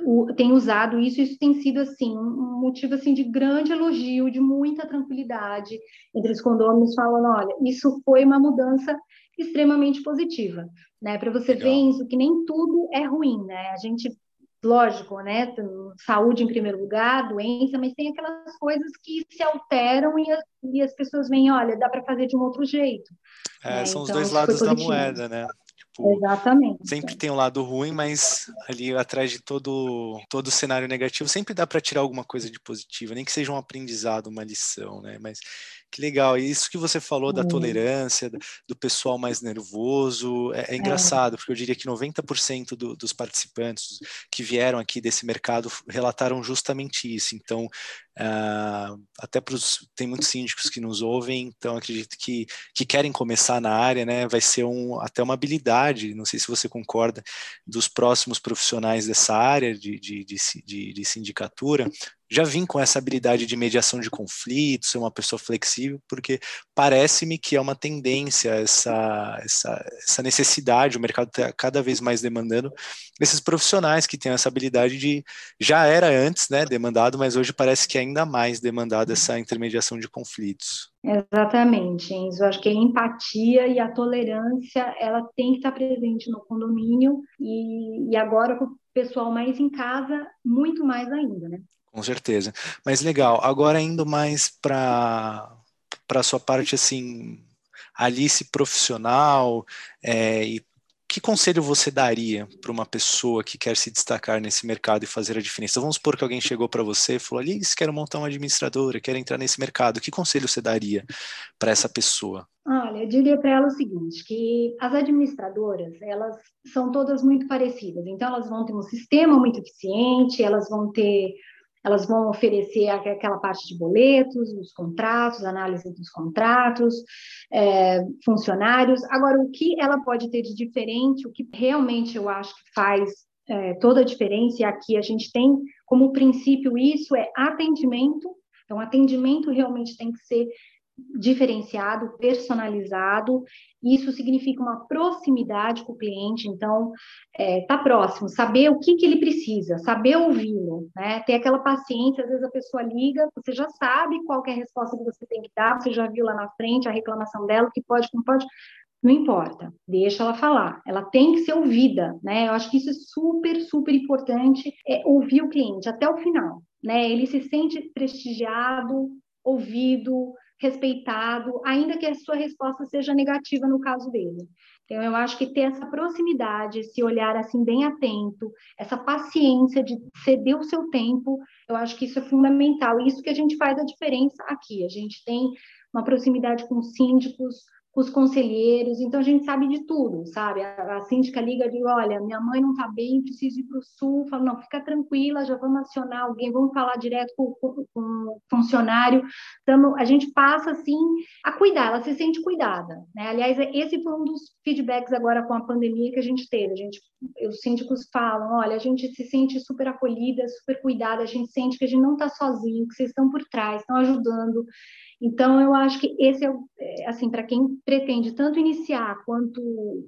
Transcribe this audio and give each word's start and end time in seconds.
o, 0.00 0.32
tem 0.34 0.52
usado 0.52 0.98
isso, 0.98 1.20
isso 1.20 1.38
tem 1.38 1.54
sido 1.54 1.80
assim 1.80 2.16
um 2.16 2.60
motivo 2.60 2.94
assim 2.94 3.12
de 3.12 3.24
grande 3.24 3.72
elogio, 3.72 4.30
de 4.30 4.40
muita 4.40 4.86
tranquilidade 4.86 5.78
entre 6.14 6.32
os 6.32 6.40
condôminos 6.40 6.94
falando, 6.94 7.26
olha, 7.26 7.54
isso 7.64 8.00
foi 8.04 8.24
uma 8.24 8.38
mudança 8.38 8.98
extremamente 9.38 10.02
positiva, 10.02 10.66
né? 11.00 11.18
Para 11.18 11.30
você 11.30 11.54
Legal. 11.54 11.68
ver 11.68 11.90
isso 11.90 12.06
que 12.06 12.16
nem 12.16 12.44
tudo 12.44 12.88
é 12.92 13.04
ruim, 13.04 13.44
né? 13.44 13.70
A 13.70 13.76
gente 13.76 14.10
lógico, 14.64 15.20
né? 15.20 15.54
Saúde 16.06 16.44
em 16.44 16.46
primeiro 16.46 16.80
lugar, 16.80 17.28
doença, 17.28 17.76
mas 17.78 17.92
tem 17.94 18.10
aquelas 18.10 18.56
coisas 18.58 18.92
que 19.02 19.26
se 19.28 19.42
alteram 19.42 20.18
e 20.18 20.30
as, 20.30 20.44
e 20.62 20.82
as 20.82 20.94
pessoas 20.94 21.28
veem, 21.28 21.50
olha, 21.50 21.76
dá 21.76 21.88
para 21.88 22.04
fazer 22.04 22.26
de 22.26 22.36
um 22.36 22.40
outro 22.40 22.64
jeito. 22.64 23.12
É, 23.64 23.76
né? 23.76 23.86
São 23.86 24.02
então, 24.04 24.14
os 24.14 24.30
dois 24.30 24.30
lados 24.30 24.60
da 24.60 24.74
moeda, 24.74 25.28
né? 25.28 25.46
Tipo, 25.92 26.16
Exatamente. 26.16 26.88
Sempre 26.88 27.14
tem 27.14 27.30
um 27.30 27.34
lado 27.34 27.62
ruim, 27.62 27.92
mas 27.92 28.46
ali 28.66 28.96
atrás 28.96 29.30
de 29.30 29.40
todo 29.40 30.18
todo 30.28 30.50
cenário 30.50 30.88
negativo 30.88 31.28
sempre 31.28 31.52
dá 31.52 31.66
para 31.66 31.80
tirar 31.82 32.00
alguma 32.00 32.24
coisa 32.24 32.50
de 32.50 32.58
positiva, 32.58 33.14
nem 33.14 33.24
que 33.24 33.32
seja 33.32 33.52
um 33.52 33.56
aprendizado, 33.56 34.28
uma 34.28 34.42
lição, 34.42 35.02
né? 35.02 35.18
Mas 35.20 35.38
que 35.92 36.00
legal. 36.00 36.38
E 36.38 36.50
isso 36.50 36.70
que 36.70 36.78
você 36.78 36.98
falou 36.98 37.32
da 37.32 37.44
tolerância, 37.44 38.30
do 38.66 38.74
pessoal 38.74 39.18
mais 39.18 39.42
nervoso, 39.42 40.52
é, 40.54 40.62
é, 40.62 40.74
é. 40.74 40.76
engraçado, 40.76 41.34
é. 41.34 41.36
porque 41.36 41.52
eu 41.52 41.56
diria 41.56 41.74
que 41.74 41.86
90% 41.86 42.74
do, 42.74 42.96
dos 42.96 43.12
participantes 43.12 43.98
que 44.30 44.42
vieram 44.42 44.78
aqui 44.78 45.00
desse 45.00 45.26
mercado 45.26 45.70
relataram 45.86 46.42
justamente 46.42 47.14
isso. 47.14 47.36
Então, 47.36 47.66
uh, 48.18 49.02
até 49.18 49.38
pros, 49.38 49.86
tem 49.94 50.06
muitos 50.06 50.28
síndicos 50.28 50.70
que 50.70 50.80
nos 50.80 51.02
ouvem, 51.02 51.52
então 51.54 51.76
acredito 51.76 52.16
que, 52.18 52.46
que 52.74 52.86
querem 52.86 53.12
começar 53.12 53.60
na 53.60 53.74
área, 53.74 54.06
né? 54.06 54.26
Vai 54.26 54.40
ser 54.40 54.64
um, 54.64 54.98
até 54.98 55.22
uma 55.22 55.34
habilidade, 55.34 56.14
não 56.14 56.24
sei 56.24 56.40
se 56.40 56.48
você 56.48 56.70
concorda, 56.70 57.22
dos 57.66 57.86
próximos 57.86 58.38
profissionais 58.38 59.06
dessa 59.06 59.36
área 59.36 59.74
de, 59.74 60.00
de, 60.00 60.24
de, 60.24 60.36
de, 60.64 60.92
de 60.94 61.04
sindicatura, 61.04 61.90
já 62.32 62.44
vim 62.44 62.64
com 62.64 62.80
essa 62.80 62.98
habilidade 62.98 63.44
de 63.44 63.56
mediação 63.56 64.00
de 64.00 64.08
conflitos, 64.08 64.90
ser 64.90 64.96
uma 64.96 65.10
pessoa 65.10 65.38
flexível, 65.38 66.00
porque 66.08 66.40
parece-me 66.74 67.36
que 67.36 67.56
é 67.56 67.60
uma 67.60 67.74
tendência 67.74 68.50
essa, 68.50 69.38
essa, 69.44 69.86
essa 70.02 70.22
necessidade, 70.22 70.96
o 70.96 71.00
mercado 71.00 71.28
está 71.28 71.52
cada 71.52 71.82
vez 71.82 72.00
mais 72.00 72.22
demandando 72.22 72.72
esses 73.20 73.38
profissionais 73.38 74.06
que 74.06 74.16
têm 74.16 74.32
essa 74.32 74.48
habilidade 74.48 74.96
de, 74.96 75.22
já 75.60 75.84
era 75.84 76.08
antes, 76.08 76.48
né, 76.48 76.64
demandado, 76.64 77.18
mas 77.18 77.36
hoje 77.36 77.52
parece 77.52 77.86
que 77.86 77.98
é 77.98 78.00
ainda 78.00 78.24
mais 78.24 78.60
demandado 78.60 79.12
essa 79.12 79.38
intermediação 79.38 79.98
de 79.98 80.08
conflitos. 80.08 80.90
Exatamente, 81.04 82.14
Enzo. 82.14 82.44
Acho 82.44 82.62
que 82.62 82.68
a 82.70 82.72
empatia 82.72 83.66
e 83.66 83.78
a 83.78 83.92
tolerância, 83.92 84.96
ela 84.98 85.22
tem 85.36 85.52
que 85.52 85.58
estar 85.58 85.72
presente 85.72 86.30
no 86.30 86.40
condomínio 86.40 87.20
e, 87.38 88.10
e 88.10 88.16
agora 88.16 88.56
com 88.56 88.64
o 88.64 88.76
pessoal 88.94 89.30
mais 89.30 89.60
em 89.60 89.68
casa, 89.68 90.26
muito 90.42 90.82
mais 90.82 91.12
ainda, 91.12 91.48
né? 91.48 91.58
Com 91.92 92.02
certeza. 92.02 92.52
Mas 92.84 93.02
legal, 93.02 93.38
agora 93.44 93.80
indo 93.80 94.06
mais 94.06 94.48
para 94.48 95.54
a 96.08 96.22
sua 96.22 96.40
parte 96.40 96.74
assim, 96.74 97.44
Alice 97.94 98.44
profissional, 98.46 99.66
é, 100.02 100.42
e 100.44 100.64
que 101.12 101.20
conselho 101.20 101.62
você 101.62 101.90
daria 101.90 102.48
para 102.62 102.72
uma 102.72 102.86
pessoa 102.86 103.44
que 103.44 103.58
quer 103.58 103.76
se 103.76 103.90
destacar 103.90 104.40
nesse 104.40 104.66
mercado 104.66 105.04
e 105.04 105.06
fazer 105.06 105.36
a 105.36 105.42
diferença? 105.42 105.78
Vamos 105.78 105.96
supor 105.96 106.16
que 106.16 106.24
alguém 106.24 106.40
chegou 106.40 106.66
para 106.66 106.82
você 106.82 107.16
e 107.16 107.18
falou: 107.18 107.42
Alice, 107.42 107.76
quero 107.76 107.92
montar 107.92 108.16
uma 108.16 108.28
administradora, 108.28 108.98
quero 108.98 109.18
entrar 109.18 109.36
nesse 109.36 109.60
mercado. 109.60 110.00
Que 110.00 110.10
conselho 110.10 110.48
você 110.48 110.62
daria 110.62 111.04
para 111.58 111.70
essa 111.70 111.86
pessoa? 111.86 112.48
Olha, 112.66 113.02
eu 113.02 113.08
diria 113.08 113.36
para 113.36 113.50
ela 113.50 113.66
o 113.66 113.70
seguinte, 113.70 114.24
que 114.24 114.74
as 114.80 114.94
administradoras, 114.94 116.00
elas 116.00 116.34
são 116.72 116.90
todas 116.90 117.22
muito 117.22 117.46
parecidas. 117.46 118.06
Então, 118.06 118.28
elas 118.28 118.48
vão 118.48 118.64
ter 118.64 118.72
um 118.72 118.82
sistema 118.82 119.36
muito 119.38 119.58
eficiente, 119.58 120.42
elas 120.42 120.70
vão 120.70 120.90
ter 120.92 121.34
elas 121.84 122.06
vão 122.06 122.28
oferecer 122.28 122.88
aquela 122.88 123.38
parte 123.38 123.66
de 123.66 123.78
boletos, 123.78 124.52
os 124.52 124.72
contratos, 124.72 125.44
análise 125.44 125.92
dos 125.94 126.08
contratos, 126.10 126.94
é, 127.52 128.04
funcionários. 128.24 129.02
Agora, 129.04 129.40
o 129.40 129.50
que 129.50 129.80
ela 129.80 129.98
pode 130.02 130.30
ter 130.30 130.42
de 130.42 130.54
diferente, 130.54 131.26
o 131.26 131.32
que 131.32 131.48
realmente 131.52 132.16
eu 132.16 132.28
acho 132.28 132.54
que 132.54 132.72
faz 132.74 133.10
é, 133.48 133.74
toda 133.74 134.00
a 134.00 134.04
diferença, 134.04 134.62
e 134.62 134.64
aqui 134.64 134.96
a 134.96 135.02
gente 135.02 135.30
tem 135.32 135.56
como 135.84 136.12
princípio 136.12 136.78
isso, 136.78 137.16
é 137.16 137.30
atendimento. 137.36 138.30
Então, 138.64 138.78
atendimento 138.78 139.50
realmente 139.50 139.96
tem 139.96 140.12
que 140.12 140.18
ser 140.20 140.46
diferenciado, 140.98 142.16
personalizado. 142.18 143.44
Isso 143.82 144.12
significa 144.12 144.62
uma 144.62 144.86
proximidade 144.86 145.84
com 145.84 145.92
o 145.92 145.96
cliente. 145.96 146.48
Então, 146.48 146.92
é, 147.36 147.62
tá 147.66 147.78
próximo, 147.78 148.28
saber 148.28 148.70
o 148.70 148.78
que, 148.78 148.96
que 148.96 149.06
ele 149.06 149.18
precisa, 149.18 149.78
saber 149.78 150.16
ouvi-lo, 150.16 150.88
né? 150.94 151.20
Ter 151.20 151.34
aquela 151.34 151.58
paciência. 151.58 152.24
Às 152.24 152.30
vezes 152.30 152.44
a 152.44 152.50
pessoa 152.50 152.82
liga, 152.82 153.28
você 153.34 153.52
já 153.52 153.68
sabe 153.70 154.22
qual 154.24 154.42
é 154.46 154.52
a 154.52 154.56
resposta 154.56 154.96
que 154.96 155.04
você 155.04 155.26
tem 155.26 155.42
que 155.42 155.50
dar, 155.56 155.80
você 155.80 155.92
já 155.92 156.06
viu 156.06 156.24
lá 156.24 156.34
na 156.34 156.48
frente 156.50 156.88
a 156.88 156.92
reclamação 156.92 157.46
dela, 157.46 157.70
que 157.72 157.82
pode, 157.82 158.08
que 158.08 158.16
não 158.16 158.24
pode. 158.24 158.46
Não 159.02 159.10
importa, 159.10 159.74
deixa 159.86 160.22
ela 160.22 160.34
falar. 160.34 160.80
Ela 160.86 161.02
tem 161.02 161.32
que 161.32 161.40
ser 161.40 161.54
ouvida, 161.54 162.16
né? 162.22 162.46
Eu 162.46 162.52
acho 162.52 162.70
que 162.70 162.76
isso 162.76 162.90
é 162.90 162.92
super, 162.92 163.60
super 163.62 163.92
importante, 163.92 164.72
é 164.86 165.02
ouvir 165.04 165.42
o 165.42 165.48
cliente 165.48 165.88
até 165.88 166.08
o 166.08 166.18
final, 166.18 166.62
né? 166.82 167.10
Ele 167.10 167.26
se 167.26 167.42
sente 167.42 167.80
prestigiado, 167.92 169.10
ouvido, 169.44 170.32
respeitado, 170.62 171.60
ainda 171.64 171.98
que 171.98 172.06
a 172.06 172.14
sua 172.14 172.36
resposta 172.36 172.86
seja 172.86 173.12
negativa 173.12 173.66
no 173.66 173.80
caso 173.80 174.08
dele. 174.12 174.48
Então, 174.84 175.02
eu 175.02 175.16
acho 175.16 175.36
que 175.36 175.52
ter 175.52 175.62
essa 175.62 175.84
proximidade, 175.86 176.78
esse 176.78 177.02
olhar 177.02 177.34
assim 177.36 177.64
bem 177.64 177.84
atento, 177.84 178.48
essa 178.78 178.96
paciência 178.96 179.82
de 179.82 179.98
ceder 180.24 180.56
o 180.56 180.62
seu 180.62 180.88
tempo, 180.90 181.40
eu 181.68 181.74
acho 181.74 181.96
que 181.96 182.04
isso 182.04 182.18
é 182.20 182.22
fundamental. 182.22 183.00
Isso 183.00 183.22
que 183.22 183.30
a 183.30 183.34
gente 183.34 183.56
faz 183.56 183.76
a 183.76 183.84
diferença 183.84 184.40
aqui. 184.44 184.84
A 184.84 184.88
gente 184.88 185.24
tem 185.24 185.50
uma 185.92 186.04
proximidade 186.04 186.68
com 186.68 186.80
síndicos, 186.80 187.64
com 187.92 188.00
os 188.00 188.08
conselheiros, 188.08 189.00
então 189.00 189.20
a 189.20 189.22
gente 189.22 189.44
sabe 189.44 189.68
de 189.68 189.84
tudo, 189.84 190.24
sabe? 190.26 190.62
A, 190.62 190.96
a 190.96 191.02
síndica 191.02 191.42
liga 191.42 191.66
e 191.66 191.70
diz, 191.70 191.84
olha, 191.84 192.20
minha 192.20 192.40
mãe 192.40 192.58
não 192.58 192.70
está 192.70 192.88
bem, 192.88 193.22
preciso 193.22 193.60
ir 193.60 193.64
para 193.64 193.78
o 193.78 193.82
sul, 193.82 194.26
fala, 194.30 194.42
não, 194.42 194.58
fica 194.62 194.80
tranquila, 194.80 195.44
já 195.44 195.56
vamos 195.56 195.82
acionar 195.82 196.22
alguém, 196.22 196.50
vamos 196.50 196.72
falar 196.72 196.96
direto 196.96 197.34
com, 197.36 197.52
com, 197.60 197.84
com 197.92 198.00
o 198.00 198.40
funcionário, 198.48 199.22
então 199.62 199.94
a 199.98 200.04
gente 200.06 200.32
passa, 200.32 200.70
assim, 200.70 200.96
a 201.44 201.52
cuidar, 201.52 201.88
ela 201.88 202.02
se 202.02 202.14
sente 202.14 202.42
cuidada, 202.42 202.94
né? 203.14 203.28
Aliás, 203.28 203.58
esse 203.58 204.02
foi 204.02 204.14
um 204.14 204.24
dos 204.24 204.40
feedbacks 204.64 205.12
agora 205.12 205.42
com 205.42 205.52
a 205.52 205.66
pandemia 205.66 206.12
que 206.12 206.18
a 206.18 206.22
gente 206.22 206.48
teve, 206.48 206.72
a 206.72 206.76
gente, 206.76 206.98
os 207.46 207.60
síndicos 207.60 208.08
falam, 208.10 208.58
olha, 208.58 208.74
a 208.74 208.78
gente 208.78 209.06
se 209.08 209.24
sente 209.24 209.60
super 209.60 209.86
acolhida, 209.88 210.48
super 210.48 210.80
cuidada, 210.80 211.22
a 211.22 211.26
gente 211.26 211.52
sente 211.52 211.76
que 211.76 211.84
a 211.84 211.88
gente 211.88 212.00
não 212.00 212.14
está 212.14 212.30
sozinho, 212.30 212.88
que 212.88 212.94
vocês 212.94 213.10
estão 213.10 213.30
por 213.30 213.44
trás, 213.50 213.82
estão 213.82 213.96
ajudando, 213.96 214.64
então, 215.22 215.60
eu 215.60 215.72
acho 215.72 216.00
que 216.00 216.16
esse 216.18 216.44
é, 216.44 216.52
é 216.80 217.08
assim, 217.08 217.30
para 217.30 217.44
quem 217.44 217.78
pretende 217.84 218.32
tanto 218.32 218.58
iniciar 218.58 219.22
quanto 219.24 219.62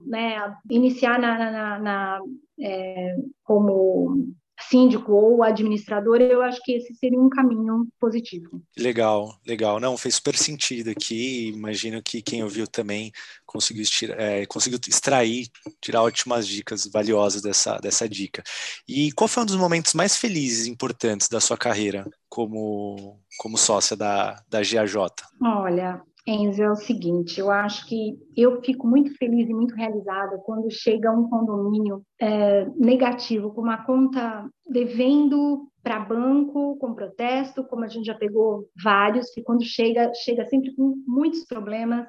né, 0.04 0.35
iniciar 0.68 1.21
na, 1.21 1.38
na, 1.38 1.78
na 1.78 2.21
é, 2.59 3.16
como 3.44 4.35
síndico 4.61 5.12
ou 5.12 5.42
administrador, 5.42 6.20
eu 6.20 6.42
acho 6.42 6.61
que 6.62 6.73
esse 6.73 6.94
seria 6.94 7.20
um 7.20 7.28
caminho 7.28 7.87
positivo. 8.00 8.62
Legal, 8.78 9.38
legal. 9.46 9.80
Não, 9.80 9.96
fez 9.96 10.16
super 10.16 10.37
sentido 10.37 10.90
aqui. 10.90 11.49
Imagino 11.49 12.02
que 12.02 12.23
quem 12.23 12.42
ouviu 12.42 12.66
também 12.66 13.12
conseguiu, 13.44 13.84
é, 14.16 14.46
conseguiu 14.46 14.78
extrair, 14.88 15.49
tirar 15.80 16.02
ótimas 16.02 16.46
dicas 16.46 16.87
valiosas 16.87 17.42
dessa, 17.42 17.78
dessa 17.78 18.08
dica. 18.08 18.42
E 18.88 19.12
qual 19.12 19.28
foi 19.28 19.42
um 19.42 19.46
dos 19.46 19.56
momentos 19.56 19.94
mais 19.94 20.16
felizes 20.16 20.66
e 20.66 20.70
importantes 20.70 21.28
da 21.28 21.40
sua 21.40 21.56
carreira 21.56 22.08
como, 22.28 23.20
como 23.38 23.58
sócia 23.58 23.96
da, 23.96 24.42
da 24.49 24.61
GAJ? 24.61 24.96
Olha, 25.42 26.00
Enzo, 26.26 26.62
é 26.62 26.71
o 26.71 26.76
seguinte, 26.76 27.38
eu 27.38 27.50
acho 27.50 27.87
que 27.87 28.19
eu 28.35 28.62
fico 28.62 28.87
muito 28.87 29.14
feliz 29.19 29.47
e 29.47 29.52
muito 29.52 29.75
realizada 29.75 30.38
quando 30.38 30.71
chega 30.71 31.12
um 31.12 31.28
condomínio 31.28 32.02
é, 32.19 32.64
negativo, 32.76 33.52
com 33.52 33.61
uma 33.61 33.85
conta 33.85 34.49
devendo 34.66 35.69
para 35.83 36.00
banco, 36.00 36.78
com 36.78 36.95
protesto, 36.95 37.62
como 37.64 37.85
a 37.85 37.88
gente 37.88 38.07
já 38.07 38.14
pegou 38.14 38.66
vários, 38.83 39.31
que 39.31 39.43
quando 39.43 39.62
chega, 39.62 40.11
chega 40.14 40.47
sempre 40.47 40.75
com 40.75 40.95
muitos 41.07 41.45
problemas, 41.45 42.09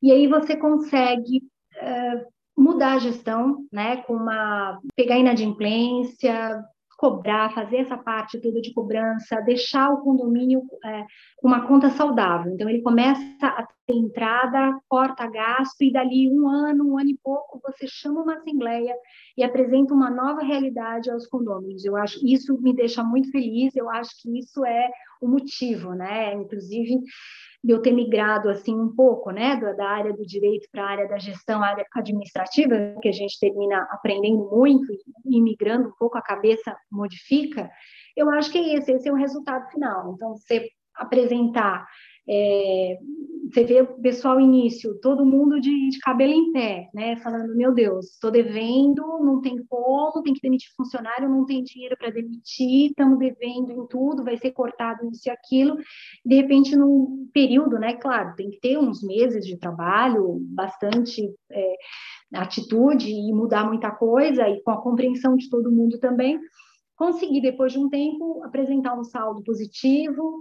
e 0.00 0.12
aí 0.12 0.28
você 0.28 0.56
consegue 0.56 1.42
é, 1.76 2.24
mudar 2.56 2.94
a 2.94 2.98
gestão, 2.98 3.66
né, 3.72 3.96
com 4.02 4.14
uma 4.14 4.78
pegar 4.94 5.18
inadimplência, 5.18 6.64
cobrar, 7.04 7.52
fazer 7.52 7.76
essa 7.76 7.98
parte 7.98 8.40
toda 8.40 8.62
de 8.62 8.72
cobrança, 8.72 9.38
deixar 9.42 9.90
o 9.90 10.00
condomínio 10.00 10.62
é, 10.82 11.04
com 11.36 11.48
uma 11.48 11.66
conta 11.66 11.90
saudável. 11.90 12.50
Então, 12.50 12.66
ele 12.66 12.80
começa 12.80 13.20
a 13.42 13.68
ter 13.86 13.94
entrada, 13.94 14.74
corta 14.88 15.26
gasto, 15.26 15.82
e 15.82 15.92
dali 15.92 16.30
um 16.30 16.48
ano, 16.48 16.92
um 16.92 16.98
ano 16.98 17.10
e 17.10 17.18
pouco, 17.22 17.60
você 17.62 17.86
chama 17.86 18.22
uma 18.22 18.36
assembleia 18.36 18.94
e 19.36 19.44
apresenta 19.44 19.92
uma 19.92 20.10
nova 20.10 20.42
realidade 20.42 21.10
aos 21.10 21.26
condôminos. 21.26 21.84
Eu 21.84 21.94
acho 21.94 22.26
isso 22.26 22.58
me 22.62 22.74
deixa 22.74 23.04
muito 23.04 23.30
feliz, 23.30 23.76
eu 23.76 23.90
acho 23.90 24.10
que 24.22 24.38
isso 24.38 24.64
é 24.64 24.88
o 25.20 25.28
motivo, 25.28 25.92
né? 25.92 26.32
Inclusive, 26.32 27.00
de 27.64 27.72
eu 27.72 27.80
ter 27.80 27.92
migrado 27.92 28.50
assim 28.50 28.78
um 28.78 28.94
pouco, 28.94 29.30
né, 29.30 29.56
da 29.74 29.88
área 29.88 30.12
do 30.12 30.26
direito 30.26 30.68
para 30.70 30.84
a 30.84 30.90
área 30.90 31.08
da 31.08 31.18
gestão, 31.18 31.62
área 31.62 31.86
administrativa, 31.96 32.94
que 33.00 33.08
a 33.08 33.12
gente 33.12 33.40
termina 33.40 33.88
aprendendo 33.90 34.50
muito 34.50 34.92
e 35.24 35.40
migrando 35.40 35.88
um 35.88 35.92
pouco 35.98 36.18
a 36.18 36.22
cabeça 36.22 36.76
modifica. 36.92 37.70
Eu 38.14 38.28
acho 38.28 38.52
que 38.52 38.58
é 38.58 38.74
esse, 38.74 38.92
esse 38.92 39.08
é 39.08 39.12
o 39.12 39.16
resultado 39.16 39.66
final. 39.70 40.12
Então, 40.12 40.36
você 40.36 40.68
apresentar 40.94 41.86
é, 42.28 42.98
você 43.54 43.62
vê 43.62 43.82
o 43.82 44.00
pessoal 44.00 44.40
início, 44.40 44.98
todo 45.00 45.24
mundo 45.24 45.60
de, 45.60 45.88
de, 45.88 45.98
cabelo 46.00 46.32
em 46.32 46.50
pé, 46.50 46.88
né? 46.92 47.16
Falando, 47.16 47.54
meu 47.54 47.72
Deus, 47.72 48.12
estou 48.12 48.30
devendo, 48.30 49.02
não 49.20 49.40
tem 49.40 49.56
como, 49.68 50.22
tem 50.22 50.34
que 50.34 50.40
demitir 50.40 50.70
funcionário, 50.76 51.28
não 51.28 51.46
tem 51.46 51.62
dinheiro 51.62 51.96
para 51.96 52.10
demitir, 52.10 52.90
estamos 52.90 53.18
devendo 53.18 53.70
em 53.70 53.86
tudo, 53.86 54.24
vai 54.24 54.36
ser 54.36 54.50
cortado 54.50 55.08
isso 55.08 55.28
e 55.28 55.30
aquilo. 55.30 55.76
De 56.24 56.34
repente, 56.34 56.74
num 56.74 57.28
período, 57.32 57.78
né? 57.78 57.94
Claro, 57.94 58.34
tem 58.34 58.50
que 58.50 58.58
ter 58.58 58.78
uns 58.78 59.02
meses 59.02 59.46
de 59.46 59.56
trabalho, 59.56 60.38
bastante 60.40 61.22
é, 61.52 61.74
atitude 62.34 63.08
e 63.08 63.32
mudar 63.32 63.66
muita 63.66 63.90
coisa, 63.90 64.48
e 64.48 64.60
com 64.62 64.72
a 64.72 64.82
compreensão 64.82 65.36
de 65.36 65.48
todo 65.48 65.70
mundo 65.70 65.98
também, 66.00 66.40
conseguir, 66.96 67.40
depois 67.40 67.72
de 67.72 67.78
um 67.78 67.88
tempo, 67.88 68.42
apresentar 68.44 68.98
um 68.98 69.04
saldo 69.04 69.42
positivo, 69.44 70.40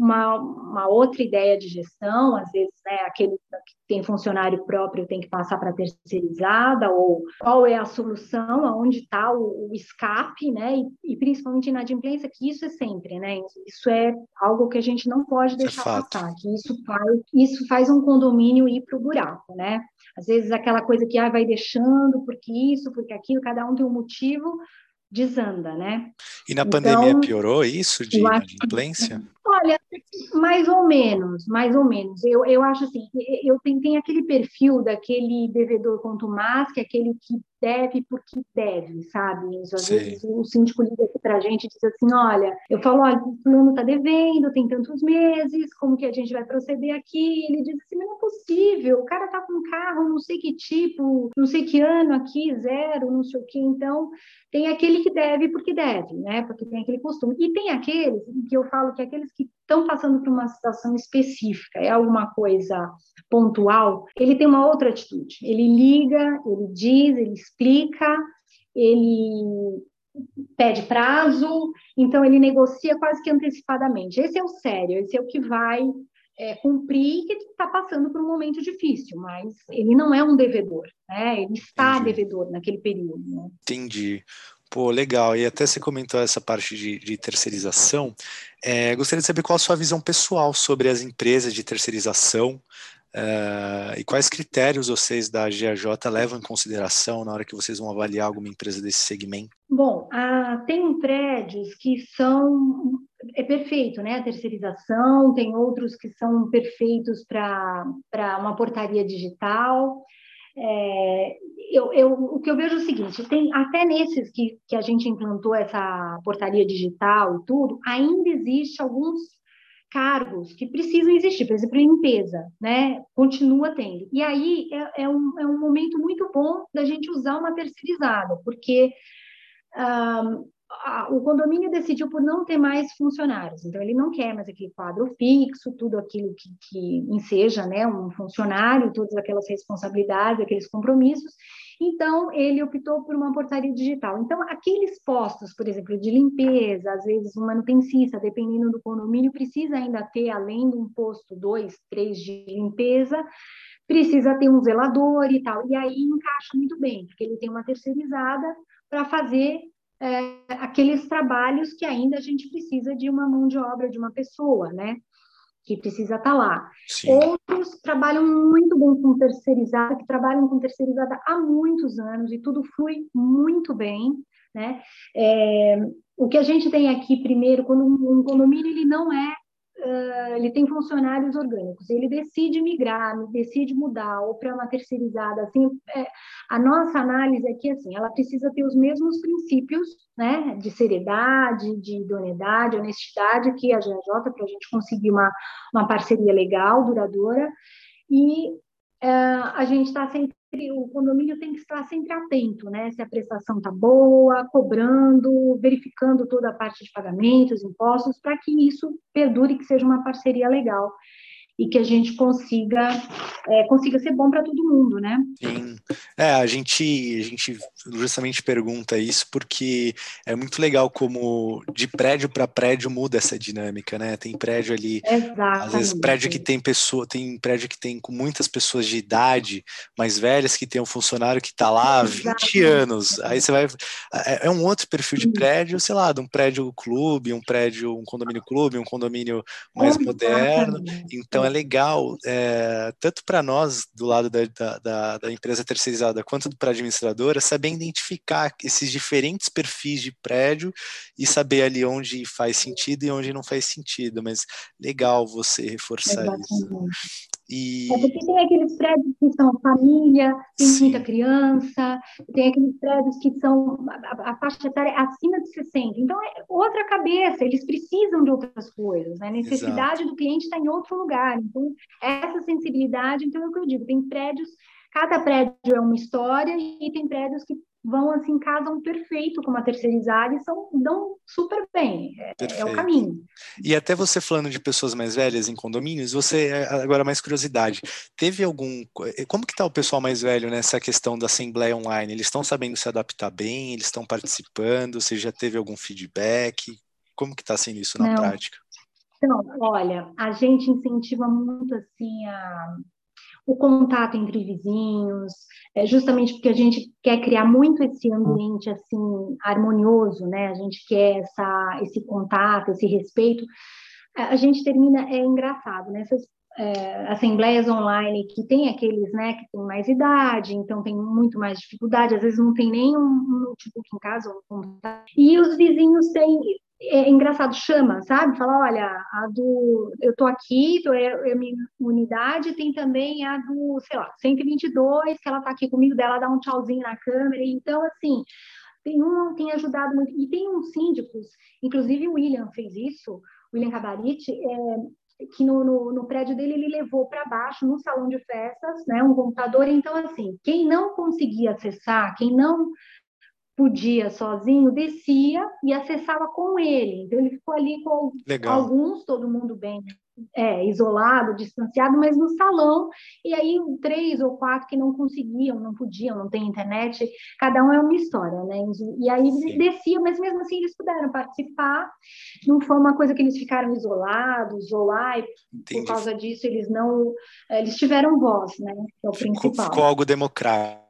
uma, 0.00 0.34
uma, 0.36 0.88
outra 0.88 1.22
ideia 1.22 1.58
de 1.58 1.68
gestão, 1.68 2.34
às 2.34 2.50
vezes, 2.50 2.72
né, 2.86 3.00
aquele 3.04 3.32
que 3.32 3.74
tem 3.86 4.02
funcionário 4.02 4.64
próprio 4.64 5.06
tem 5.06 5.20
que 5.20 5.28
passar 5.28 5.58
para 5.58 5.74
terceirizada, 5.74 6.90
ou 6.90 7.22
qual 7.38 7.66
é 7.66 7.76
a 7.76 7.84
solução, 7.84 8.64
aonde 8.64 9.00
está 9.00 9.30
o, 9.30 9.68
o, 9.68 9.74
escape, 9.74 10.50
né, 10.52 10.76
e, 11.04 11.12
e 11.12 11.16
principalmente 11.18 11.68
inadimplência, 11.68 12.30
que 12.32 12.48
isso 12.48 12.64
é 12.64 12.70
sempre, 12.70 13.18
né, 13.18 13.40
isso 13.66 13.90
é 13.90 14.14
algo 14.40 14.68
que 14.70 14.78
a 14.78 14.82
gente 14.82 15.06
não 15.06 15.22
pode 15.22 15.52
é 15.52 15.58
deixar 15.58 15.82
é 15.82 15.84
passar, 15.84 16.34
que 16.34 16.54
isso 16.54 16.74
faz, 16.86 17.20
isso 17.34 17.66
faz 17.68 17.90
um 17.90 18.00
condomínio 18.00 18.66
ir 18.66 18.82
para 18.86 18.96
o 18.96 19.02
buraco, 19.02 19.54
né, 19.54 19.82
às 20.16 20.24
vezes 20.24 20.50
aquela 20.50 20.80
coisa 20.80 21.06
que 21.06 21.18
ah, 21.18 21.28
vai 21.28 21.44
deixando, 21.44 22.24
porque 22.24 22.50
isso, 22.50 22.90
porque 22.90 23.12
aquilo, 23.12 23.42
cada 23.42 23.66
um 23.66 23.74
tem 23.74 23.84
um 23.84 23.90
motivo, 23.90 24.58
desanda, 25.10 25.74
né? 25.74 26.12
E 26.48 26.54
na 26.54 26.62
então, 26.62 26.80
pandemia 26.80 27.18
piorou 27.18 27.64
isso 27.64 28.08
de 28.08 28.18
inadimplência? 28.18 29.20
Mais 30.34 30.68
ou 30.68 30.86
menos, 30.86 31.46
mais 31.46 31.74
ou 31.76 31.84
menos. 31.84 32.24
Eu, 32.24 32.44
eu 32.44 32.62
acho 32.62 32.84
assim, 32.84 33.08
eu 33.44 33.58
tenho, 33.62 33.80
tenho 33.80 33.98
aquele 33.98 34.24
perfil 34.24 34.82
daquele 34.82 35.48
devedor 35.52 36.00
contumaz, 36.00 36.72
que 36.72 36.80
é 36.80 36.82
aquele 36.82 37.14
que 37.20 37.40
deve 37.60 38.04
porque 38.08 38.40
deve, 38.54 39.02
sabe? 39.04 39.60
Às 39.72 39.88
vezes 39.88 40.24
o 40.24 40.44
síndico 40.44 40.82
liga 40.82 41.04
aqui 41.04 41.18
para 41.18 41.36
a 41.36 41.40
gente 41.40 41.64
e 41.64 41.68
diz 41.68 41.82
assim, 41.84 42.12
olha, 42.12 42.56
eu 42.68 42.80
falo, 42.82 43.02
olha, 43.02 43.18
o 43.18 43.36
fulano 43.42 43.70
está 43.70 43.82
devendo, 43.82 44.52
tem 44.52 44.68
tantos 44.68 45.02
meses, 45.02 45.72
como 45.74 45.96
que 45.96 46.06
a 46.06 46.12
gente 46.12 46.32
vai 46.32 46.44
proceder 46.44 46.94
aqui? 46.94 47.46
Ele 47.46 47.62
diz 47.62 47.76
assim, 47.82 47.96
não 47.96 48.16
é 48.16 48.18
possível, 48.18 49.00
o 49.00 49.04
cara 49.04 49.26
está 49.26 49.40
com 49.40 49.52
um 49.52 49.62
carro, 49.70 50.08
não 50.08 50.18
sei 50.18 50.38
que 50.38 50.54
tipo, 50.54 51.30
não 51.36 51.46
sei 51.46 51.64
que 51.64 51.80
ano 51.80 52.14
aqui, 52.14 52.54
zero, 52.60 53.10
não 53.10 53.22
sei 53.22 53.40
o 53.40 53.46
que, 53.46 53.58
então 53.58 54.10
tem 54.50 54.66
aquele 54.66 55.02
que 55.02 55.10
deve 55.10 55.48
porque 55.48 55.72
deve, 55.72 56.14
né? 56.14 56.42
Porque 56.42 56.64
tem 56.64 56.82
aquele 56.82 56.98
costume. 56.98 57.36
E 57.38 57.52
tem 57.52 57.70
aqueles 57.70 58.22
que 58.48 58.56
eu 58.56 58.64
falo 58.64 58.94
que 58.94 59.02
aqueles 59.02 59.32
que 59.32 59.48
estão 59.60 59.86
passando 59.86 60.20
por 60.20 60.28
uma 60.28 60.48
situação 60.48 60.96
específica, 60.96 61.78
é 61.78 61.90
alguma 61.90 62.32
coisa 62.34 62.90
pontual, 63.30 64.06
ele 64.18 64.34
tem 64.34 64.46
uma 64.46 64.66
outra 64.66 64.90
atitude. 64.90 65.38
Ele 65.42 65.68
liga, 65.68 66.40
ele 66.44 66.66
diz, 66.72 67.16
ele 67.16 67.34
explica, 67.50 68.16
ele 68.74 69.82
pede 70.56 70.82
prazo, 70.82 71.72
então 71.96 72.24
ele 72.24 72.38
negocia 72.38 72.98
quase 72.98 73.22
que 73.22 73.30
antecipadamente. 73.30 74.20
Esse 74.20 74.38
é 74.38 74.42
o 74.42 74.48
sério, 74.48 74.98
esse 74.98 75.16
é 75.16 75.20
o 75.20 75.26
que 75.26 75.40
vai 75.40 75.82
é, 76.38 76.54
cumprir 76.56 77.26
que 77.26 77.34
está 77.34 77.66
passando 77.66 78.10
por 78.10 78.20
um 78.20 78.26
momento 78.26 78.62
difícil, 78.62 79.18
mas 79.18 79.54
ele 79.68 79.94
não 79.94 80.14
é 80.14 80.24
um 80.24 80.36
devedor, 80.36 80.88
né? 81.08 81.42
Ele 81.42 81.54
está 81.54 81.96
Entendi. 81.96 82.04
devedor 82.12 82.50
naquele 82.50 82.78
período. 82.78 83.22
Né? 83.26 83.48
Entendi. 83.62 84.24
Pô, 84.70 84.90
legal. 84.90 85.36
E 85.36 85.44
até 85.44 85.66
você 85.66 85.80
comentou 85.80 86.20
essa 86.20 86.40
parte 86.40 86.76
de, 86.76 86.98
de 87.00 87.16
terceirização. 87.18 88.14
É, 88.64 88.94
gostaria 88.94 89.20
de 89.20 89.26
saber 89.26 89.42
qual 89.42 89.56
a 89.56 89.58
sua 89.58 89.74
visão 89.74 90.00
pessoal 90.00 90.54
sobre 90.54 90.88
as 90.88 91.02
empresas 91.02 91.52
de 91.52 91.64
terceirização 91.64 92.62
uh, 93.16 93.98
e 93.98 94.04
quais 94.04 94.28
critérios 94.28 94.88
vocês 94.88 95.30
da 95.30 95.44
GAJ 95.44 95.84
levam 96.10 96.38
em 96.38 96.42
consideração 96.42 97.24
na 97.24 97.32
hora 97.32 97.44
que 97.44 97.54
vocês 97.54 97.78
vão 97.78 97.90
avaliar 97.90 98.26
alguma 98.26 98.48
empresa 98.48 98.82
desse 98.82 99.00
segmento? 99.00 99.56
Bom, 99.68 100.08
tem 100.66 100.98
prédios 100.98 101.74
que 101.76 102.00
são 102.16 103.00
é 103.34 103.42
perfeito, 103.42 104.02
né? 104.02 104.16
A 104.16 104.22
terceirização, 104.22 105.34
tem 105.34 105.54
outros 105.54 105.94
que 105.96 106.08
são 106.10 106.48
perfeitos 106.50 107.24
para 107.26 107.84
uma 108.38 108.56
portaria 108.56 109.04
digital. 109.04 110.04
É, 110.56 111.36
eu, 111.70 111.92
eu, 111.92 112.12
o 112.12 112.40
que 112.40 112.50
eu 112.50 112.56
vejo 112.56 112.76
é 112.76 112.78
o 112.78 112.84
seguinte: 112.84 113.28
tem 113.28 113.52
até 113.54 113.84
nesses 113.84 114.30
que, 114.32 114.58
que 114.66 114.74
a 114.74 114.80
gente 114.80 115.08
implantou 115.08 115.54
essa 115.54 116.18
portaria 116.24 116.66
digital 116.66 117.36
e 117.36 117.44
tudo, 117.46 117.78
ainda 117.86 118.28
existe 118.30 118.82
alguns 118.82 119.18
cargos 119.90 120.52
que 120.52 120.66
precisam 120.66 121.14
existir, 121.14 121.46
por 121.46 121.54
exemplo, 121.54 121.76
limpeza, 121.76 122.46
né? 122.60 123.02
Continua 123.14 123.74
tendo. 123.74 124.08
E 124.12 124.22
aí 124.22 124.68
é, 124.72 125.02
é, 125.02 125.08
um, 125.08 125.38
é 125.38 125.46
um 125.46 125.58
momento 125.58 125.98
muito 125.98 126.30
bom 126.32 126.64
da 126.72 126.84
gente 126.84 127.10
usar 127.10 127.38
uma 127.38 127.54
terceirizada, 127.54 128.36
porque 128.44 128.92
um, 129.76 130.48
o 131.10 131.20
condomínio 131.22 131.70
decidiu 131.70 132.08
por 132.08 132.22
não 132.22 132.44
ter 132.44 132.56
mais 132.56 132.92
funcionários, 132.92 133.64
então 133.64 133.82
ele 133.82 133.92
não 133.92 134.10
quer 134.10 134.32
mais 134.32 134.48
aquele 134.48 134.70
quadro 134.70 135.14
fixo, 135.18 135.72
tudo 135.72 135.98
aquilo 135.98 136.32
que, 136.34 136.48
que 136.68 136.98
enseja 137.12 137.66
né, 137.66 137.86
um 137.86 138.10
funcionário, 138.10 138.92
todas 138.92 139.16
aquelas 139.16 139.48
responsabilidades, 139.48 140.40
aqueles 140.40 140.68
compromissos, 140.68 141.34
então 141.80 142.30
ele 142.32 142.62
optou 142.62 143.02
por 143.04 143.14
uma 143.14 143.32
portaria 143.32 143.72
digital. 143.72 144.22
Então, 144.22 144.42
aqueles 144.42 145.02
postos, 145.02 145.54
por 145.54 145.66
exemplo, 145.66 145.98
de 145.98 146.10
limpeza, 146.10 146.92
às 146.92 147.04
vezes 147.04 147.34
um 147.36 147.46
manutencista, 147.46 148.20
dependendo 148.20 148.70
do 148.70 148.82
condomínio, 148.82 149.32
precisa 149.32 149.76
ainda 149.76 150.02
ter, 150.02 150.28
além 150.28 150.68
de 150.68 150.76
um 150.76 150.88
posto, 150.88 151.34
dois, 151.34 151.78
três 151.88 152.18
de 152.18 152.44
limpeza, 152.46 153.24
precisa 153.86 154.34
ter 154.34 154.50
um 154.50 154.60
zelador 154.60 155.32
e 155.32 155.42
tal, 155.42 155.66
e 155.68 155.74
aí 155.74 156.02
encaixa 156.02 156.50
muito 156.54 156.78
bem, 156.78 157.06
porque 157.06 157.24
ele 157.24 157.38
tem 157.38 157.48
uma 157.48 157.64
terceirizada 157.64 158.46
para 158.88 159.04
fazer 159.06 159.58
é, 160.00 160.54
aqueles 160.54 161.08
trabalhos 161.08 161.72
que 161.74 161.84
ainda 161.84 162.18
a 162.18 162.20
gente 162.20 162.48
precisa 162.50 162.94
de 162.94 163.10
uma 163.10 163.28
mão 163.28 163.48
de 163.48 163.58
obra 163.58 163.90
de 163.90 163.98
uma 163.98 164.10
pessoa, 164.10 164.72
né? 164.72 164.96
Que 165.70 165.76
precisa 165.76 166.16
estar 166.16 166.30
tá 166.32 166.36
lá. 166.36 166.68
Sim. 166.88 167.12
Outros 167.12 167.80
trabalham 167.80 168.26
muito 168.26 168.76
bem 168.76 169.00
com 169.00 169.16
terceirizada, 169.16 169.94
que 169.94 170.04
trabalham 170.04 170.48
com 170.48 170.58
terceirizada 170.58 171.20
há 171.24 171.38
muitos 171.38 171.96
anos 172.00 172.32
e 172.32 172.38
tudo 172.38 172.64
flui 172.74 173.06
muito 173.14 173.72
bem, 173.72 174.16
né? 174.52 174.82
É, 175.14 175.78
o 176.16 176.26
que 176.26 176.36
a 176.36 176.42
gente 176.42 176.68
tem 176.70 176.88
aqui, 176.88 177.22
primeiro, 177.22 177.62
quando 177.62 177.84
um 177.84 178.24
condomínio 178.24 178.66
ele 178.66 178.84
não 178.84 179.12
é 179.12 179.32
uh, 179.84 180.36
ele 180.36 180.50
tem 180.50 180.66
funcionários 180.66 181.34
orgânicos, 181.36 181.88
ele 181.90 182.08
decide 182.08 182.60
migrar, 182.62 183.16
decide 183.28 183.74
mudar 183.74 184.20
ou 184.20 184.34
para 184.34 184.54
uma 184.54 184.66
terceirizada, 184.66 185.42
assim, 185.42 185.68
é, 185.94 186.06
a 186.50 186.58
nossa 186.58 186.98
análise 186.98 187.48
aqui, 187.48 187.70
assim, 187.70 187.94
ela 187.96 188.10
precisa 188.10 188.50
ter 188.54 188.64
os 188.64 188.74
mesmos 188.74 189.20
princípios, 189.20 189.88
né, 190.16 190.56
de 190.60 190.70
seriedade, 190.70 191.76
de 191.80 192.02
idoneidade, 192.02 192.76
honestidade 192.76 193.52
que 193.54 193.72
a 193.72 193.78
GJ, 193.78 194.32
para 194.34 194.44
a 194.44 194.46
gente 194.46 194.70
conseguir 194.70 195.10
uma, 195.10 195.30
uma 195.74 195.88
parceria 195.88 196.32
legal, 196.32 196.84
duradoura, 196.84 197.50
e 198.08 198.50
uh, 198.50 199.52
a 199.54 199.64
gente 199.64 199.88
está 199.88 200.06
sempre 200.08 200.39
o 200.72 200.88
condomínio 200.88 201.38
tem 201.38 201.52
que 201.52 201.60
estar 201.60 201.84
sempre 201.84 202.12
atento, 202.12 202.68
né? 202.68 202.90
Se 202.90 203.00
a 203.00 203.08
prestação 203.08 203.58
está 203.58 203.70
boa, 203.70 204.48
cobrando, 204.50 205.56
verificando 205.60 206.26
toda 206.26 206.50
a 206.50 206.52
parte 206.52 206.84
de 206.84 206.90
pagamentos, 206.90 207.62
impostos, 207.62 208.18
para 208.20 208.36
que 208.36 208.66
isso 208.66 208.98
perdure, 209.12 209.56
que 209.56 209.64
seja 209.64 209.86
uma 209.86 210.02
parceria 210.02 210.48
legal 210.48 210.92
e 211.60 211.68
que 211.68 211.76
a 211.76 211.84
gente 211.84 212.14
consiga 212.14 212.88
é, 213.46 213.64
consiga 213.64 213.98
ser 213.98 214.12
bom 214.12 214.30
para 214.30 214.42
todo 214.42 214.64
mundo, 214.64 214.98
né? 214.98 215.18
Sim. 215.38 215.76
É, 216.16 216.32
a 216.32 216.46
gente, 216.46 217.20
a 217.20 217.22
gente 217.22 217.58
justamente 217.92 218.42
pergunta 218.42 218.96
isso 218.96 219.26
porque 219.30 219.94
é 220.24 220.34
muito 220.34 220.60
legal 220.60 220.88
como 220.88 221.62
de 221.74 221.86
prédio 221.86 222.30
para 222.30 222.48
prédio 222.48 222.90
muda 222.90 223.18
essa 223.18 223.38
dinâmica, 223.38 223.98
né? 223.98 224.16
Tem 224.16 224.36
prédio 224.38 224.74
ali, 224.74 225.02
Exatamente. 225.04 225.66
às 225.66 225.72
vezes 225.72 225.94
prédio 225.94 226.30
que 226.30 226.38
tem 226.38 226.58
pessoa, 226.58 227.06
tem 227.06 227.38
prédio 227.38 227.68
que 227.68 227.78
tem 227.78 228.00
com 228.00 228.12
muitas 228.12 228.48
pessoas 228.48 228.86
de 228.86 228.96
idade 228.96 229.62
mais 229.98 230.18
velhas 230.18 230.56
que 230.56 230.66
tem 230.66 230.80
um 230.80 230.86
funcionário 230.86 231.42
que 231.42 231.48
está 231.48 231.70
lá 231.70 232.00
há 232.00 232.04
20 232.04 232.62
anos. 232.62 233.20
Aí 233.20 233.38
você 233.38 233.52
vai 233.52 233.66
é, 234.14 234.46
é 234.46 234.50
um 234.50 234.64
outro 234.64 234.88
perfil 234.88 235.18
de 235.18 235.28
prédio, 235.28 235.78
sei 235.78 235.94
lá, 235.94 236.10
de 236.12 236.20
um 236.20 236.26
prédio 236.26 236.72
clube, 236.72 237.34
um 237.34 237.40
prédio, 237.40 237.98
um 237.98 238.04
condomínio 238.04 238.42
clube, 238.42 238.78
um 238.78 238.84
condomínio 238.84 239.44
mais 239.74 239.96
Exatamente. 239.96 240.06
moderno. 240.06 240.84
Então 241.12 241.44
é 241.44 241.49
legal, 241.50 242.16
é, 242.24 242.92
tanto 242.98 243.22
para 243.24 243.42
nós, 243.42 243.84
do 243.94 244.06
lado 244.06 244.30
da, 244.30 244.78
da, 244.78 245.18
da, 245.18 245.32
empresa 245.32 245.64
terceirizada, 245.64 246.24
quanto 246.24 246.48
para 246.56 246.70
a 246.70 246.72
administradora, 246.72 247.40
saber 247.40 247.68
identificar 247.68 248.54
esses 248.64 248.90
diferentes 248.90 249.48
perfis 249.48 250.00
de 250.00 250.12
prédio 250.22 250.72
e 251.18 251.26
saber 251.26 251.62
ali 251.62 251.84
onde 251.84 252.24
faz 252.24 252.56
sentido 252.56 253.04
e 253.04 253.10
onde 253.10 253.32
não 253.32 253.42
faz 253.42 253.66
sentido. 253.66 254.22
Mas 254.22 254.46
legal 254.80 255.26
você 255.26 255.68
reforçar 255.68 256.22
Exatamente. 256.22 256.44
isso. 256.44 256.68
E... 257.50 257.92
É 257.92 257.98
porque 257.98 258.18
tem 258.24 258.38
aqueles 258.38 258.76
prédios 258.76 259.14
que 259.18 259.32
são 259.32 259.58
família, 259.60 260.36
tem 260.56 260.66
Sim. 260.66 260.84
muita 260.84 261.00
criança, 261.00 262.00
tem 262.32 262.48
aqueles 262.48 262.78
prédios 262.78 263.18
que 263.18 263.32
são 263.40 263.84
a, 263.88 264.30
a 264.30 264.36
faixa 264.36 264.68
etária 264.68 264.94
acima 264.96 265.40
de 265.40 265.48
60. 265.48 266.00
Então, 266.00 266.22
é 266.22 266.44
outra 266.48 266.84
cabeça, 266.86 267.44
eles 267.44 267.66
precisam 267.66 268.22
de 268.22 268.30
outras 268.30 268.70
coisas, 268.70 269.18
né? 269.18 269.28
a 269.28 269.32
necessidade 269.32 270.02
Exato. 270.02 270.10
do 270.10 270.16
cliente 270.16 270.44
está 270.44 270.58
em 270.58 270.68
outro 270.68 270.96
lugar. 270.96 271.38
Então, 271.38 271.74
essa 272.00 272.40
sensibilidade, 272.42 273.24
então 273.24 273.42
é 273.42 273.46
o 273.46 273.52
que 273.52 273.58
eu 273.58 273.66
digo, 273.66 273.84
tem 273.84 274.02
prédios, 274.02 274.48
cada 274.92 275.20
prédio 275.20 275.54
é 275.64 275.80
uma 275.80 275.94
história 275.94 276.56
e 276.56 276.90
tem 276.92 277.08
prédios 277.08 277.44
que 277.44 277.54
vão 277.82 278.10
assim, 278.10 278.38
casam 278.38 278.80
perfeito 278.82 279.42
com 279.42 279.50
uma 279.50 279.62
terceirizada 279.62 280.34
e 280.34 280.40
são, 280.40 280.68
dão 280.72 281.16
super 281.26 281.66
bem. 281.72 282.14
É, 282.18 282.34
é, 282.58 282.64
o 282.64 282.74
caminho. 282.74 283.24
E 283.62 283.74
até 283.74 283.94
você 283.94 284.20
falando 284.20 284.50
de 284.50 284.60
pessoas 284.60 284.94
mais 284.94 285.14
velhas 285.14 285.48
em 285.48 285.54
condomínios, 285.54 286.12
você, 286.12 286.48
é, 286.48 286.64
agora 286.74 287.04
mais 287.04 287.20
curiosidade, 287.20 287.80
teve 288.16 288.44
algum. 288.44 288.84
Eh, 289.16 289.24
como 289.26 289.46
que 289.46 289.52
está 289.52 289.64
o 289.64 289.70
pessoal 289.70 290.00
mais 290.00 290.20
velho 290.20 290.50
nessa 290.50 290.78
questão 290.78 291.18
da 291.18 291.26
Assembleia 291.26 291.76
Online? 291.76 292.12
Eles 292.12 292.26
estão 292.26 292.44
sabendo 292.44 292.76
se 292.76 292.88
adaptar 292.88 293.30
bem? 293.30 293.72
Eles 293.72 293.86
estão 293.86 294.04
participando? 294.04 295.00
Você 295.00 295.16
já 295.16 295.32
teve 295.32 295.56
algum 295.56 295.76
feedback? 295.76 296.78
Como 297.14 297.34
que 297.34 297.42
está 297.42 297.56
sendo 297.56 297.78
isso 297.78 297.98
na 297.98 298.08
Não. 298.08 298.14
prática? 298.14 298.58
Então, 299.22 299.42
olha, 299.60 300.10
a 300.18 300.32
gente 300.32 300.70
incentiva 300.70 301.28
muito 301.28 301.74
assim 301.74 302.26
a, 302.26 302.76
o 303.46 303.56
contato 303.56 304.16
entre 304.16 304.44
vizinhos, 304.44 305.32
é 305.74 305.86
justamente 305.86 306.34
porque 306.34 306.48
a 306.48 306.54
gente 306.54 306.92
quer 307.02 307.20
criar 307.20 307.44
muito 307.44 307.82
esse 307.82 308.12
ambiente 308.12 308.70
assim 308.70 309.36
harmonioso, 309.42 310.26
né? 310.26 310.48
A 310.48 310.54
gente 310.54 310.84
quer 310.86 311.18
essa, 311.18 311.80
esse 311.82 312.04
contato, 312.04 312.70
esse 312.70 312.86
respeito. 312.86 313.44
A 314.16 314.36
gente 314.36 314.64
termina 314.64 315.08
é 315.08 315.18
engraçado, 315.18 315.90
né? 315.90 316.02
Essas 316.02 316.22
é, 316.58 317.08
assembleias 317.08 317.68
online 317.68 318.26
que 318.26 318.46
tem 318.46 318.68
aqueles, 318.68 319.12
né, 319.12 319.34
que 319.34 319.46
tem 319.52 319.62
mais 319.62 319.88
idade, 319.88 320.54
então 320.54 320.82
tem 320.82 320.94
muito 320.94 321.38
mais 321.38 321.58
dificuldade, 321.58 322.14
às 322.14 322.22
vezes 322.22 322.38
não 322.38 322.52
tem 322.52 322.70
nem 322.70 322.96
um, 322.96 323.44
notebook 323.46 323.88
em 323.94 323.98
casa, 323.98 324.30
um 324.50 324.78
e 325.16 325.38
os 325.38 325.56
vizinhos 325.56 326.08
têm 326.12 326.38
é 326.82 327.08
engraçado, 327.08 327.54
chama, 327.54 328.00
sabe? 328.02 328.38
Fala, 328.38 328.58
olha, 328.60 328.86
a 328.86 329.28
do, 329.30 329.92
eu 330.00 330.14
tô 330.16 330.26
aqui, 330.26 330.80
tô, 330.82 330.92
é, 330.94 331.30
é 331.30 331.34
minha 331.34 331.54
unidade, 331.78 332.54
tem 332.54 332.72
também 332.72 333.24
a 333.24 333.36
do, 333.36 333.78
sei 333.80 333.98
lá, 333.98 334.10
122, 334.18 335.18
que 335.20 335.28
ela 335.28 335.42
tá 335.42 335.50
aqui 335.50 335.68
comigo, 335.68 335.94
dela 335.94 336.18
dá 336.18 336.28
um 336.30 336.40
tchauzinho 336.40 336.80
na 336.80 336.96
câmera, 336.96 337.42
então, 337.44 337.82
assim, 337.84 338.22
tem 338.82 339.02
um, 339.02 339.34
tem 339.34 339.52
ajudado 339.52 339.94
muito, 339.94 340.10
e 340.18 340.26
tem 340.28 340.48
uns 340.48 340.72
síndicos, 340.72 341.26
inclusive 341.62 342.08
o 342.08 342.14
William 342.14 342.48
fez 342.54 342.74
isso, 342.74 343.20
William 343.52 343.70
Cabarite, 343.70 344.32
é, 344.32 345.26
que 345.36 345.44
no, 345.44 345.62
no, 345.62 345.92
no, 345.92 346.06
prédio 346.06 346.34
dele 346.34 346.54
ele 346.54 346.68
levou 346.68 347.06
para 347.06 347.26
baixo, 347.26 347.66
no 347.66 347.78
salão 347.78 348.08
de 348.08 348.18
festas, 348.20 348.86
né, 348.86 349.02
um 349.02 349.14
computador, 349.14 349.68
então, 349.68 349.94
assim, 349.96 350.38
quem 350.42 350.66
não 350.66 350.94
conseguia 350.94 351.52
acessar, 351.52 352.16
quem 352.16 352.34
não 352.34 352.70
podia 353.60 354.08
sozinho, 354.08 354.72
descia 354.72 355.46
e 355.62 355.70
acessava 355.70 356.26
com 356.28 356.58
ele. 356.58 357.02
Então, 357.02 357.18
ele 357.18 357.28
ficou 357.28 357.52
ali 357.52 357.82
com 357.84 358.10
Legal. 358.26 358.62
alguns, 358.62 359.04
todo 359.04 359.28
mundo 359.28 359.54
bem 359.54 359.82
é, 360.34 360.64
isolado, 360.66 361.36
distanciado, 361.36 361.98
mas 361.98 362.16
no 362.16 362.30
salão. 362.30 362.88
E 363.22 363.34
aí, 363.34 363.58
três 363.82 364.18
ou 364.22 364.38
quatro 364.38 364.66
que 364.66 364.78
não 364.78 364.94
conseguiam, 364.94 365.60
não 365.60 365.74
podiam, 365.74 366.16
não 366.16 366.30
tem 366.30 366.46
internet, 366.46 367.06
cada 367.38 367.62
um 367.62 367.70
é 367.70 367.80
uma 367.80 367.94
história, 367.94 368.42
né? 368.44 368.64
E 368.98 369.10
aí, 369.10 369.30
Sim. 369.30 369.58
descia, 369.58 370.00
mas 370.00 370.18
mesmo 370.18 370.40
assim, 370.40 370.56
eles 370.56 370.74
puderam 370.74 371.12
participar. 371.12 371.90
Não 372.46 372.62
foi 372.62 372.78
uma 372.78 372.96
coisa 372.96 373.12
que 373.12 373.20
eles 373.20 373.36
ficaram 373.36 373.74
isolados 373.74 374.72
ou 374.72 374.86
lá, 374.86 375.18
e 375.18 375.24
por 375.70 375.84
causa 375.84 376.14
disso, 376.14 376.46
eles 376.46 376.70
não. 376.70 377.12
Eles 377.50 377.76
tiveram 377.76 378.18
voz, 378.18 378.58
né? 378.58 378.72
É 379.04 379.08
o 379.08 379.12
principal. 379.12 379.50
Ficou, 379.50 379.64
ficou 379.66 379.84
algo 379.84 380.06
democrático 380.06 380.89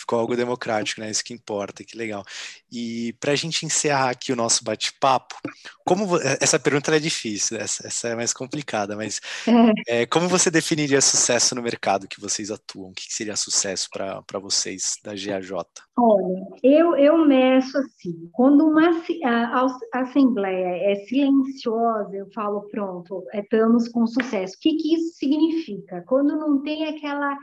ficou 0.00 0.18
algo 0.18 0.36
democrático, 0.36 1.00
né? 1.00 1.10
Isso 1.10 1.24
que 1.24 1.34
importa, 1.34 1.84
que 1.84 1.96
legal. 1.96 2.24
E 2.70 3.14
para 3.20 3.32
a 3.32 3.36
gente 3.36 3.66
encerrar 3.66 4.10
aqui 4.10 4.32
o 4.32 4.36
nosso 4.36 4.64
bate-papo, 4.64 5.36
como 5.84 6.16
eh, 6.18 6.38
essa 6.40 6.58
pergunta 6.58 6.94
é 6.94 6.98
difícil, 6.98 7.58
essa, 7.58 7.86
essa, 7.86 8.08
é 8.08 8.14
mais 8.14 8.32
complicada, 8.32 8.96
mas 8.96 9.20
é. 9.46 9.50
É, 10.00 10.06
como 10.06 10.28
você 10.28 10.50
definiria 10.50 11.00
sucesso 11.00 11.54
no 11.54 11.62
mercado 11.62 12.08
que 12.08 12.20
vocês 12.20 12.50
atuam? 12.50 12.90
O 12.90 12.94
que 12.94 13.12
seria 13.12 13.36
sucesso 13.36 13.88
para 13.90 14.38
vocês 14.38 14.96
da 15.02 15.12
GAJ? 15.12 15.50
Olha, 15.98 16.46
eu, 16.62 16.96
eu 16.96 17.26
meço 17.26 17.76
assim, 17.76 18.28
quando 18.32 18.66
uma 18.66 18.90
a, 19.24 19.66
a 19.92 20.00
assembleia 20.00 20.92
é 20.92 20.94
silenciosa, 21.06 22.16
eu 22.16 22.26
falo, 22.32 22.62
pronto, 22.70 23.24
estamos 23.34 23.88
com 23.88 24.06
sucesso. 24.06 24.54
O 24.56 24.60
que, 24.60 24.76
que 24.76 24.94
isso 24.94 25.18
significa? 25.18 26.02
Quando 26.06 26.36
não 26.36 26.62
tem 26.62 26.86
aquela 26.86 27.36